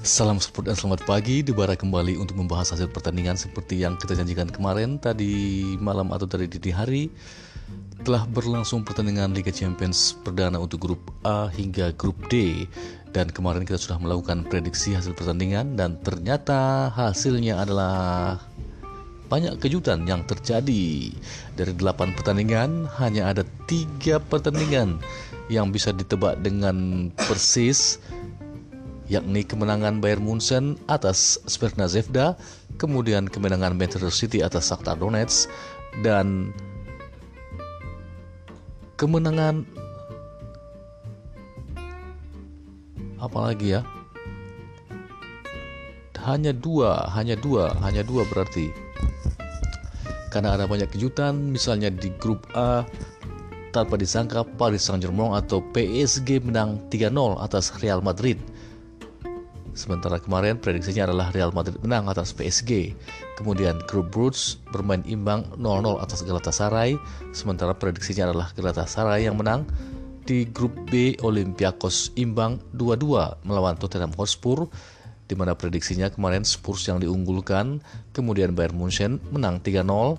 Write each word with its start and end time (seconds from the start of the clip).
Salam 0.00 0.40
sport 0.40 0.64
dan 0.64 0.72
selamat 0.80 1.04
pagi. 1.04 1.44
Dibara 1.44 1.76
kembali 1.76 2.16
untuk 2.16 2.32
membahas 2.40 2.72
hasil 2.72 2.88
pertandingan 2.88 3.36
seperti 3.36 3.84
yang 3.84 4.00
kita 4.00 4.16
janjikan 4.16 4.48
kemarin 4.48 4.96
tadi 4.96 5.76
malam 5.76 6.08
atau 6.08 6.24
tadi 6.24 6.48
dini 6.48 6.72
hari. 6.72 7.12
Telah 8.00 8.24
berlangsung 8.32 8.80
pertandingan 8.80 9.36
Liga 9.36 9.52
Champions 9.52 10.16
perdana 10.24 10.56
untuk 10.56 10.80
grup 10.80 11.12
A 11.20 11.52
hingga 11.52 11.92
grup 12.00 12.16
D. 12.32 12.64
Dan 13.12 13.28
kemarin 13.28 13.68
kita 13.68 13.76
sudah 13.76 14.00
melakukan 14.00 14.48
prediksi 14.48 14.96
hasil 14.96 15.12
pertandingan 15.12 15.76
dan 15.76 16.00
ternyata 16.00 16.88
hasilnya 16.96 17.60
adalah 17.60 18.40
banyak 19.28 19.60
kejutan 19.60 20.08
yang 20.08 20.24
terjadi. 20.24 21.12
Dari 21.60 21.72
8 21.76 22.16
pertandingan 22.16 22.88
hanya 22.96 23.36
ada 23.36 23.44
tiga 23.68 24.16
pertandingan 24.16 24.96
yang 25.52 25.68
bisa 25.68 25.92
ditebak 25.92 26.40
dengan 26.40 27.10
persis 27.28 28.00
yakni 29.10 29.42
kemenangan 29.42 29.98
Bayern 29.98 30.22
Munchen 30.22 30.78
atas 30.86 31.42
Sparta 31.50 31.90
Zvezda, 31.90 32.38
kemudian 32.78 33.26
kemenangan 33.26 33.74
Manchester 33.74 34.14
City 34.14 34.38
atas 34.38 34.70
Shakhtar 34.70 34.96
Donetsk 35.02 35.50
dan 36.06 36.54
kemenangan 38.94 39.66
apa 43.18 43.38
lagi 43.50 43.74
ya? 43.74 43.82
Hanya 46.20 46.52
dua, 46.52 47.08
hanya 47.16 47.34
dua, 47.34 47.74
hanya 47.80 48.04
dua 48.04 48.28
berarti. 48.28 48.70
Karena 50.30 50.54
ada 50.54 50.68
banyak 50.68 50.92
kejutan, 50.92 51.50
misalnya 51.50 51.90
di 51.90 52.12
grup 52.20 52.44
A 52.54 52.86
tanpa 53.72 53.96
disangka 53.96 54.44
Paris 54.44 54.86
Saint-Germain 54.86 55.34
atau 55.34 55.64
PSG 55.74 56.44
menang 56.44 56.78
3-0 56.92 57.40
atas 57.40 57.72
Real 57.80 58.04
Madrid. 58.04 58.38
Sementara 59.72 60.18
kemarin 60.18 60.58
prediksinya 60.58 61.06
adalah 61.06 61.30
Real 61.30 61.54
Madrid 61.54 61.78
menang 61.80 62.10
atas 62.10 62.34
PSG. 62.34 62.94
Kemudian 63.38 63.78
grup 63.86 64.10
Bruges 64.10 64.58
bermain 64.74 65.00
imbang 65.06 65.46
0-0 65.56 66.02
atas 66.02 66.26
Galatasaray. 66.26 66.98
Sementara 67.30 67.72
prediksinya 67.72 68.30
adalah 68.30 68.50
Galatasaray 68.52 69.30
yang 69.30 69.38
menang. 69.38 69.64
Di 70.26 70.46
grup 70.46 70.74
B 70.90 71.16
Olympiakos 71.24 72.14
imbang 72.14 72.60
2-2 72.76 73.46
melawan 73.46 73.74
Tottenham 73.78 74.14
Hotspur 74.14 74.68
di 75.30 75.38
mana 75.38 75.54
prediksinya 75.54 76.10
kemarin 76.10 76.42
Spurs 76.42 76.90
yang 76.90 76.98
diunggulkan, 76.98 77.78
kemudian 78.10 78.50
Bayern 78.50 78.74
Munchen 78.74 79.22
menang 79.30 79.62
3-0. 79.62 80.18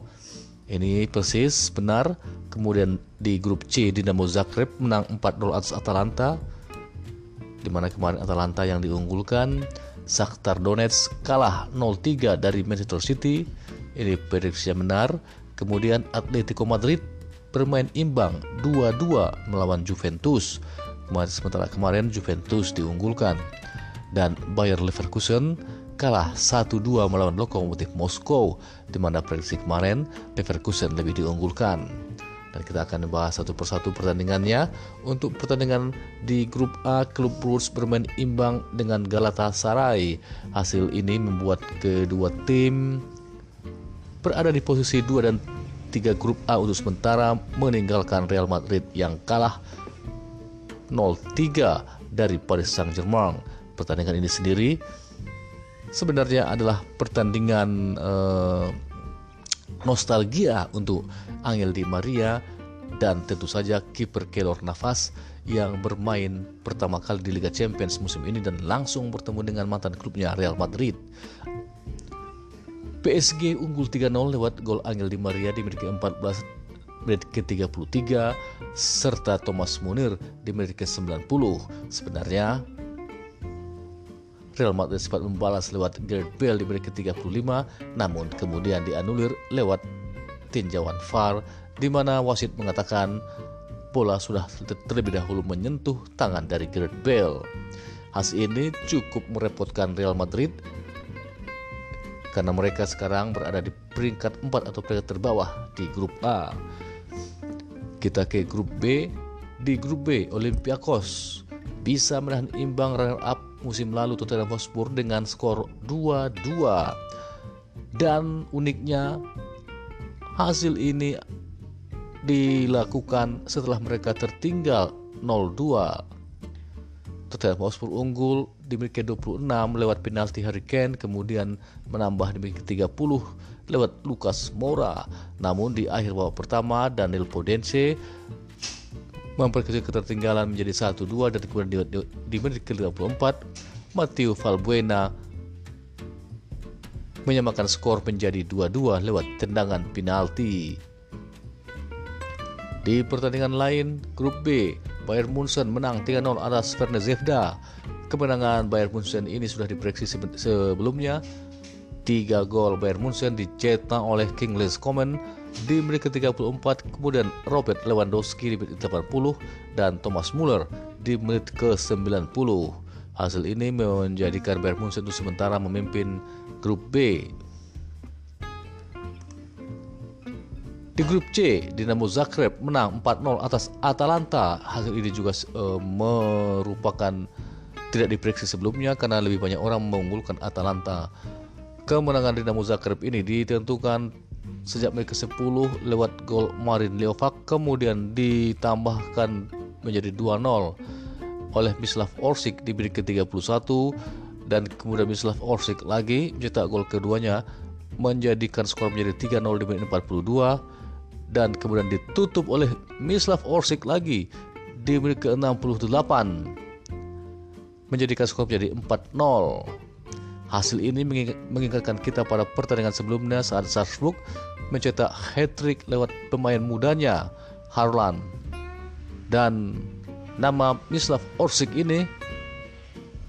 Ini 0.71 1.11
persis 1.11 1.67
benar. 1.67 2.15
Kemudian 2.47 2.95
di 3.19 3.35
grup 3.43 3.67
C 3.67 3.91
Dinamo 3.91 4.23
Zagreb 4.23 4.71
menang 4.79 5.03
4-0 5.19 5.51
atas 5.51 5.75
Atalanta 5.75 6.39
di 7.61 7.69
mana 7.69 7.87
kemarin 7.87 8.19
Atalanta 8.21 8.65
yang 8.65 8.81
diunggulkan 8.81 9.61
Shakhtar 10.09 10.59
Donetsk 10.59 11.13
kalah 11.21 11.69
0-3 11.71 12.35
dari 12.41 12.65
Manchester 12.65 12.99
City. 12.99 13.45
Ini 13.93 14.17
prediksi 14.27 14.73
yang 14.73 14.83
benar. 14.83 15.13
Kemudian 15.55 16.01
Atletico 16.11 16.65
Madrid 16.65 16.99
bermain 17.53 17.87
imbang 17.93 18.41
2-2 18.65 19.51
melawan 19.53 19.85
Juventus. 19.85 20.57
Kemarin 21.07 21.31
sementara 21.31 21.65
kemarin 21.69 22.09
Juventus 22.09 22.73
diunggulkan. 22.73 23.37
Dan 24.11 24.35
Bayer 24.57 24.81
Leverkusen 24.81 25.55
kalah 26.01 26.33
1-2 26.33 26.81
melawan 27.07 27.37
Lokomotif 27.37 27.87
Moskow 27.93 28.57
di 28.89 28.97
mana 28.97 29.21
prediksi 29.21 29.55
kemarin 29.61 30.09
Leverkusen 30.33 30.97
lebih 30.97 31.13
diunggulkan 31.13 31.85
dan 32.51 32.61
kita 32.67 32.83
akan 32.83 33.07
membahas 33.07 33.39
satu 33.39 33.55
persatu 33.55 33.95
pertandingannya. 33.95 34.67
Untuk 35.07 35.39
pertandingan 35.39 35.95
di 36.27 36.43
grup 36.47 36.71
A, 36.83 37.07
klub 37.07 37.31
Bruges 37.39 37.71
bermain 37.71 38.03
imbang 38.19 38.63
dengan 38.75 39.07
Galatasaray. 39.07 40.19
Hasil 40.51 40.91
ini 40.91 41.15
membuat 41.17 41.63
kedua 41.79 42.29
tim 42.43 42.99
berada 44.21 44.53
di 44.53 44.61
posisi 44.61 45.01
2 45.01 45.27
dan 45.27 45.35
3 45.91 46.15
grup 46.15 46.37
A 46.47 46.59
untuk 46.59 46.77
sementara 46.77 47.35
meninggalkan 47.57 48.27
Real 48.27 48.47
Madrid 48.47 48.83
yang 48.95 49.19
kalah 49.27 49.59
0-3 50.91 52.11
dari 52.11 52.37
Paris 52.37 52.71
Saint-Germain. 52.71 53.39
Pertandingan 53.79 54.19
ini 54.19 54.29
sendiri 54.29 54.69
sebenarnya 55.91 56.47
adalah 56.47 56.79
pertandingan 56.95 57.99
eh, 57.99 58.67
nostalgia 59.87 60.67
untuk 60.75 61.07
Angel 61.43 61.73
Di 61.73 61.83
Maria 61.85 62.39
dan 63.01 63.25
tentu 63.25 63.49
saja 63.49 63.81
kiper 63.93 64.29
Kelor 64.29 64.61
Navas 64.61 65.09
yang 65.49 65.81
bermain 65.81 66.45
pertama 66.61 67.01
kali 67.01 67.25
di 67.25 67.33
Liga 67.33 67.49
Champions 67.49 67.97
musim 67.97 68.21
ini 68.29 68.37
dan 68.37 68.61
langsung 68.61 69.09
bertemu 69.09 69.41
dengan 69.41 69.65
mantan 69.65 69.97
klubnya 69.97 70.37
Real 70.37 70.53
Madrid. 70.53 70.93
PSG 73.01 73.57
unggul 73.57 73.89
3-0 73.89 74.13
lewat 74.13 74.61
gol 74.61 74.77
Angel 74.85 75.09
Di 75.09 75.17
Maria 75.17 75.49
di 75.49 75.65
menit 75.65 75.81
ke-14 75.81 76.61
menit 77.09 77.25
ke-33 77.33 78.37
serta 78.77 79.41
Thomas 79.41 79.81
Munir 79.81 80.21
di 80.45 80.53
menit 80.53 80.77
ke-90. 80.77 81.25
Sebenarnya 81.89 82.61
Real 84.61 84.77
Madrid 84.77 85.01
sempat 85.01 85.25
membalas 85.25 85.73
lewat 85.73 85.97
Gareth 86.05 86.29
Bale 86.37 86.61
di 86.61 86.65
menit 86.69 86.85
ke-35 86.93 87.41
namun 87.97 88.29
kemudian 88.37 88.85
dianulir 88.85 89.33
lewat 89.49 89.81
tinjauan 90.53 91.01
VAR 91.09 91.41
di 91.81 91.89
mana 91.89 92.21
wasit 92.21 92.53
mengatakan 92.61 93.17
bola 93.89 94.21
sudah 94.21 94.45
terlebih 94.85 95.17
dahulu 95.17 95.41
menyentuh 95.41 95.97
tangan 96.13 96.45
dari 96.45 96.69
Gareth 96.69 96.93
Bale. 97.01 97.41
Hasil 98.13 98.45
ini 98.45 98.69
cukup 98.85 99.25
merepotkan 99.33 99.97
Real 99.97 100.13
Madrid 100.13 100.53
karena 102.31 102.55
mereka 102.55 102.87
sekarang 102.87 103.33
berada 103.33 103.59
di 103.59 103.73
peringkat 103.91 104.45
4 104.45 104.69
atau 104.71 104.79
peringkat 104.79 105.07
terbawah 105.09 105.49
di 105.75 105.89
grup 105.91 106.13
A. 106.23 106.53
Kita 107.97 108.29
ke 108.29 108.47
grup 108.47 108.71
B. 108.79 109.11
Di 109.61 109.77
grup 109.77 110.09
B, 110.09 110.25
Olympiakos 110.33 111.41
bisa 111.85 112.17
menahan 112.17 112.49
imbang 112.57 112.97
runner 112.97 113.21
up 113.21 113.50
musim 113.61 113.93
lalu 113.93 114.17
Tottenham 114.17 114.49
Hotspur 114.49 114.89
dengan 114.91 115.25
skor 115.25 115.69
2-2. 115.85 116.93
Dan 117.97 118.45
uniknya 118.53 119.19
hasil 120.37 120.77
ini 120.77 121.17
dilakukan 122.25 123.45
setelah 123.49 123.81
mereka 123.81 124.13
tertinggal 124.13 124.93
0-2. 125.21 126.11
Tottenham 127.31 127.61
Hotspur 127.63 127.89
unggul 127.89 128.51
di 128.67 128.75
menit 128.75 128.99
ke-26 128.99 129.47
lewat 129.49 130.03
penalti 130.03 130.43
Harry 130.43 130.63
Kane, 130.63 130.99
kemudian 130.99 131.55
menambah 131.87 132.35
di 132.35 132.39
menit 132.43 132.63
ke-30 132.63 133.23
lewat 133.71 134.03
Lucas 134.03 134.51
Moura. 134.51 135.07
Namun 135.39 135.71
di 135.71 135.87
akhir 135.87 136.11
babak 136.11 136.43
pertama 136.43 136.91
Daniel 136.91 137.23
Podense 137.23 137.95
memperkecil 139.39 139.83
ketertinggalan 139.83 140.51
menjadi 140.51 140.91
1-2 140.91 141.31
dan 141.31 141.41
kemudian 141.47 141.69
di, 141.69 141.77
di, 141.87 141.99
di 142.27 142.37
menit 142.39 142.63
ke-54 142.67 143.23
Matteo 143.95 144.31
Valbuena 144.35 145.11
menyamakan 147.23 147.69
skor 147.69 148.01
menjadi 148.01 148.41
2-2 148.47 149.05
lewat 149.05 149.25
tendangan 149.37 149.85
penalti. 149.93 150.75
Di 152.81 153.05
pertandingan 153.05 153.53
lain, 153.53 154.01
grup 154.17 154.41
B, 154.41 154.73
Bayern 155.05 155.29
Munchen 155.29 155.69
menang 155.69 156.01
3-0 156.01 156.41
atas 156.41 156.73
Verne 156.73 156.97
Zevda. 156.97 157.53
Kemenangan 158.09 158.73
Bayern 158.73 158.89
Munchen 158.89 159.29
ini 159.29 159.45
sudah 159.45 159.69
diprediksi 159.69 160.09
sebelumnya. 160.09 161.21
Tiga 162.01 162.41
gol 162.41 162.81
Bayern 162.81 163.05
Munchen 163.05 163.37
dicetak 163.37 164.01
oleh 164.01 164.25
Kingsley 164.33 164.73
Coman 164.81 165.21
di 165.67 165.83
menit 165.83 166.07
ke-34, 166.07 166.95
kemudian 166.95 167.27
Robert 167.47 167.81
Lewandowski 167.83 168.53
di 168.53 168.57
menit 168.57 168.79
ke-80 168.79 169.35
dan 169.75 169.99
Thomas 169.99 170.31
Muller 170.31 170.65
di 171.03 171.19
menit 171.19 171.51
ke-90. 171.55 172.49
Hasil 173.11 173.43
ini 173.43 173.69
menjadikan 173.69 174.63
Bayern 174.63 174.79
Munchen 174.79 175.03
untuk 175.03 175.13
sementara 175.13 175.59
memimpin 175.59 176.23
grup 176.63 176.79
B 176.89 177.27
Di 180.91 181.07
grup 181.07 181.23
C, 181.31 181.65
Dinamo 181.71 182.03
Zagreb 182.05 182.59
menang 182.59 182.99
4-0 182.99 183.41
atas 183.41 183.73
Atalanta. 183.79 184.59
Hasil 184.59 184.91
ini 184.91 185.07
juga 185.07 185.31
uh, 185.55 185.79
merupakan 185.79 187.25
tidak 187.89 188.07
diprediksi 188.11 188.45
sebelumnya 188.45 188.93
karena 188.93 189.23
lebih 189.23 189.39
banyak 189.39 189.57
orang 189.57 189.81
mengunggulkan 189.87 190.35
Atalanta. 190.43 191.07
Kemenangan 191.87 192.35
Dinamo 192.37 192.59
Zagreb 192.61 193.01
ini 193.07 193.23
ditentukan 193.23 194.13
sejak 194.65 194.93
menit 194.93 195.13
ke-10 195.13 195.85
lewat 195.85 196.11
gol 196.29 196.53
Marin 196.61 196.97
Leovac 196.97 197.33
kemudian 197.49 198.13
ditambahkan 198.13 199.49
menjadi 199.81 200.13
2-0 200.13 200.41
oleh 201.51 201.73
Mislav 201.83 202.09
Orsic 202.21 202.63
di 202.63 202.71
menit 202.71 203.01
ke-31 203.01 203.69
dan 204.47 204.67
kemudian 204.67 205.07
Mislav 205.07 205.39
Orsic 205.39 205.81
lagi 205.83 206.31
mencetak 206.35 206.67
gol 206.69 206.85
keduanya 206.87 207.43
menjadikan 207.99 208.63
skor 208.63 208.89
menjadi 208.89 209.39
3-0 209.41 209.61
di 209.61 209.65
menit 209.67 209.85
42 209.89 211.31
dan 211.31 211.55
kemudian 211.55 211.87
ditutup 211.87 212.47
oleh 212.47 212.67
Mislav 212.99 213.39
Orsic 213.47 213.83
lagi 213.87 214.27
di 214.81 214.93
menit 214.97 215.21
ke-68. 215.23 216.11
menjadikan 217.91 218.23
skor 218.23 218.47
menjadi 218.47 218.71
4-0. 218.87 219.80
Hasil 220.51 220.83
ini 220.83 221.07
mengingatkan 221.47 221.95
kita 221.95 222.27
pada 222.27 222.43
pertandingan 222.43 222.91
sebelumnya 222.91 223.39
saat 223.39 223.63
Salzburg 223.71 224.19
mencetak 224.67 225.07
hat-trick 225.07 225.87
lewat 225.87 226.11
pemain 226.27 226.59
mudanya 226.59 227.31
Harlan 227.71 228.19
dan 229.31 229.79
nama 230.35 230.75
Mislav 230.91 231.23
Orsic 231.39 231.71
ini 231.71 232.03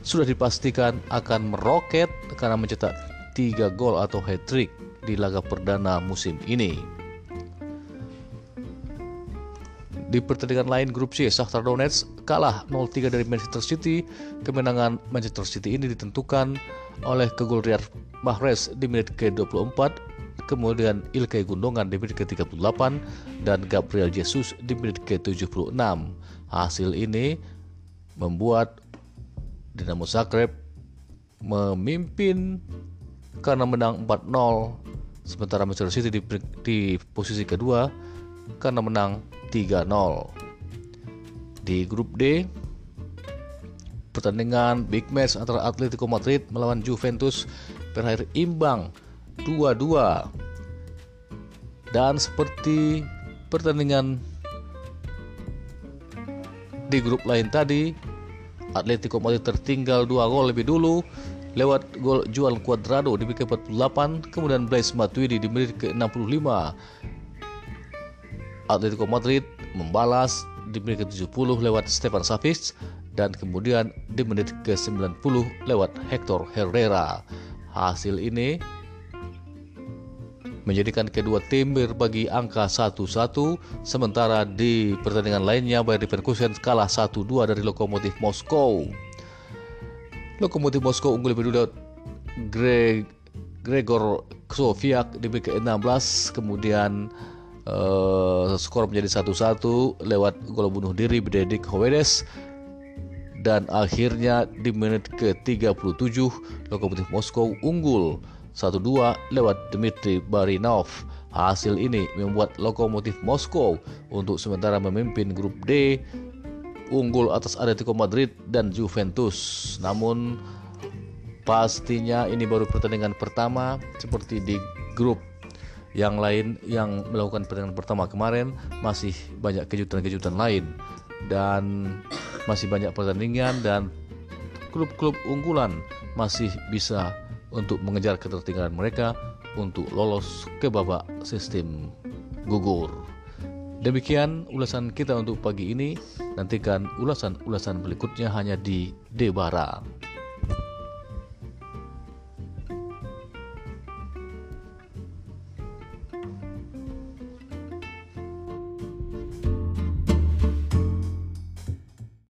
sudah 0.03 0.27
dipastikan 0.27 0.99
akan 1.15 1.55
meroket 1.55 2.11
karena 2.35 2.59
mencetak 2.59 2.91
3 3.39 3.71
gol 3.79 4.03
atau 4.03 4.19
hat-trick 4.19 4.75
di 5.07 5.15
laga 5.15 5.39
perdana 5.39 6.03
musim 6.03 6.43
ini. 6.51 7.02
Di 10.13 10.21
pertandingan 10.21 10.69
lain 10.69 10.93
grup 10.93 11.17
C, 11.17 11.25
Shakhtar 11.33 11.65
Donetsk 11.65 12.05
kalah 12.29 12.69
0-3 12.69 13.09
dari 13.09 13.25
Manchester 13.25 13.65
City. 13.65 14.05
Kemenangan 14.45 15.01
Manchester 15.09 15.49
City 15.49 15.73
ini 15.73 15.89
ditentukan 15.89 16.61
oleh 17.09 17.33
kegol 17.33 17.65
Riyad 17.65 17.81
Mahrez 18.21 18.69
di 18.77 18.85
menit 18.85 19.09
ke-24, 19.17 19.97
kemudian 20.53 21.01
Ilkay 21.17 21.49
Gundogan 21.49 21.89
di 21.89 21.97
menit 21.97 22.13
ke-38 22.13 23.01
dan 23.49 23.65
Gabriel 23.73 24.13
Jesus 24.13 24.53
di 24.69 24.77
menit 24.77 25.01
ke-76. 25.09 25.73
Hasil 26.53 26.93
ini 26.93 27.41
membuat 28.21 28.85
Dinamo 29.73 30.05
Zagreb 30.05 30.53
memimpin 31.41 32.61
karena 33.41 33.65
menang 33.65 34.05
4-0 34.05 34.29
sementara 35.25 35.65
Manchester 35.65 35.89
City 35.89 36.13
di, 36.13 36.21
di 36.61 36.79
posisi 37.17 37.49
kedua 37.49 38.12
karena 38.59 38.81
menang 38.85 39.25
3-0. 39.53 39.87
Di 41.63 41.87
grup 41.87 42.19
D, 42.19 42.49
pertandingan 44.13 44.85
big 44.89 45.09
match 45.15 45.39
antara 45.39 45.63
Atletico 45.65 46.05
Madrid 46.11 46.45
melawan 46.51 46.83
Juventus 46.85 47.47
berakhir 47.95 48.29
imbang 48.35 48.93
2-2. 49.45 50.29
Dan 51.93 52.17
seperti 52.17 53.05
pertandingan 53.53 54.17
di 56.89 56.99
grup 57.01 57.25
lain 57.29 57.53
tadi, 57.53 57.93
Atletico 58.73 59.21
Madrid 59.21 59.45
tertinggal 59.45 60.09
2 60.09 60.33
gol 60.33 60.49
lebih 60.49 60.65
dulu 60.69 61.05
lewat 61.53 61.85
gol 62.01 62.25
Juan 62.33 62.65
Cuadrado 62.65 63.13
di 63.13 63.29
menit 63.29 63.45
ke-48, 63.45 64.33
kemudian 64.33 64.65
Blaise 64.65 64.97
Matuidi 64.97 65.37
di 65.37 65.49
menit 65.53 65.77
ke-65 65.77 66.49
Atletico 68.79 69.05
Madrid 69.09 69.45
membalas 69.77 70.45
di 70.73 70.81
menit 70.81 71.05
ke-70 71.05 71.61
lewat 71.61 71.85
Stefan 71.89 72.25
Savic 72.25 72.73
dan 73.13 73.33
kemudian 73.37 73.93
di 74.17 74.25
menit 74.25 74.53
ke-90 74.65 75.69
lewat 75.69 75.93
Hector 76.09 76.49
Herrera. 76.57 77.21
Hasil 77.73 78.21
ini 78.21 78.57
menjadikan 80.63 81.11
kedua 81.11 81.43
tim 81.51 81.75
berbagi 81.75 82.31
angka 82.31 82.71
1-1 82.71 83.59
sementara 83.83 84.47
di 84.47 84.95
pertandingan 85.03 85.43
lainnya 85.43 85.83
Bayer 85.83 86.07
Leverkusen 86.07 86.55
kalah 86.63 86.87
1-2 86.87 87.51
dari 87.51 87.63
Lokomotif 87.67 88.15
Moskow. 88.23 88.87
Lokomotif 90.39 90.81
Moskow 90.81 91.19
unggul 91.19 91.35
lebih 91.35 91.51
dulu 91.51 91.67
Greg 92.49 93.05
Gregor 93.63 94.27
Sofiak 94.53 95.17
di 95.17 95.31
menit 95.31 95.49
ke-16 95.49 96.35
kemudian 96.35 97.09
uh, 97.67 98.55
skor 98.59 98.89
menjadi 98.91 99.21
satu-satu 99.21 100.03
lewat 100.03 100.39
gol 100.55 100.71
bunuh 100.73 100.95
diri 100.95 101.23
Bededik 101.23 101.63
Howedes 101.67 102.27
dan 103.43 103.67
akhirnya 103.75 104.47
di 104.63 104.71
menit 104.71 105.11
ke-37 105.19 106.31
Lokomotif 106.71 107.07
Moskow 107.11 107.55
unggul 107.67 108.23
1-2 108.55 109.35
lewat 109.35 109.57
Dmitry 109.75 110.23
Barinov. 110.23 110.89
Hasil 111.33 111.81
ini 111.81 112.05
membuat 112.21 112.55
Lokomotif 112.61 113.17
Moskow 113.25 113.81
untuk 114.13 114.37
sementara 114.37 114.77
memimpin 114.77 115.33
grup 115.33 115.57
D 115.65 115.99
unggul 116.93 117.33
atas 117.33 117.57
Atletico 117.57 117.97
Madrid 117.97 118.29
dan 118.53 118.69
Juventus. 118.69 119.81
Namun 119.81 120.37
pastinya 121.49 122.29
ini 122.29 122.45
baru 122.45 122.69
pertandingan 122.69 123.17
pertama 123.17 123.81
seperti 123.97 124.45
di 124.45 124.61
grup 124.93 125.19
yang 125.93 126.17
lain 126.17 126.57
yang 126.65 127.05
melakukan 127.13 127.45
pertandingan 127.45 127.77
pertama 127.77 128.05
kemarin 128.09 128.57
masih 128.81 129.13
banyak 129.41 129.69
kejutan-kejutan 129.69 130.37
lain 130.37 130.73
dan 131.29 131.95
masih 132.49 132.67
banyak 132.67 132.91
pertandingan 132.97 133.61
dan 133.61 133.93
klub-klub 134.73 135.15
unggulan 135.29 135.71
masih 136.17 136.49
bisa 136.73 137.13
untuk 137.53 137.79
mengejar 137.85 138.17
ketertinggalan 138.17 138.73
mereka 138.73 139.13
untuk 139.61 139.85
lolos 139.93 140.49
ke 140.59 140.73
babak 140.73 141.05
sistem 141.23 141.93
gugur. 142.49 142.89
Demikian 143.83 144.47
ulasan 144.49 144.95
kita 144.95 145.19
untuk 145.19 145.43
pagi 145.43 145.75
ini. 145.75 145.99
Nantikan 146.39 146.87
ulasan-ulasan 147.03 147.83
berikutnya 147.83 148.31
hanya 148.31 148.55
di 148.55 148.95
Debara. 149.11 149.83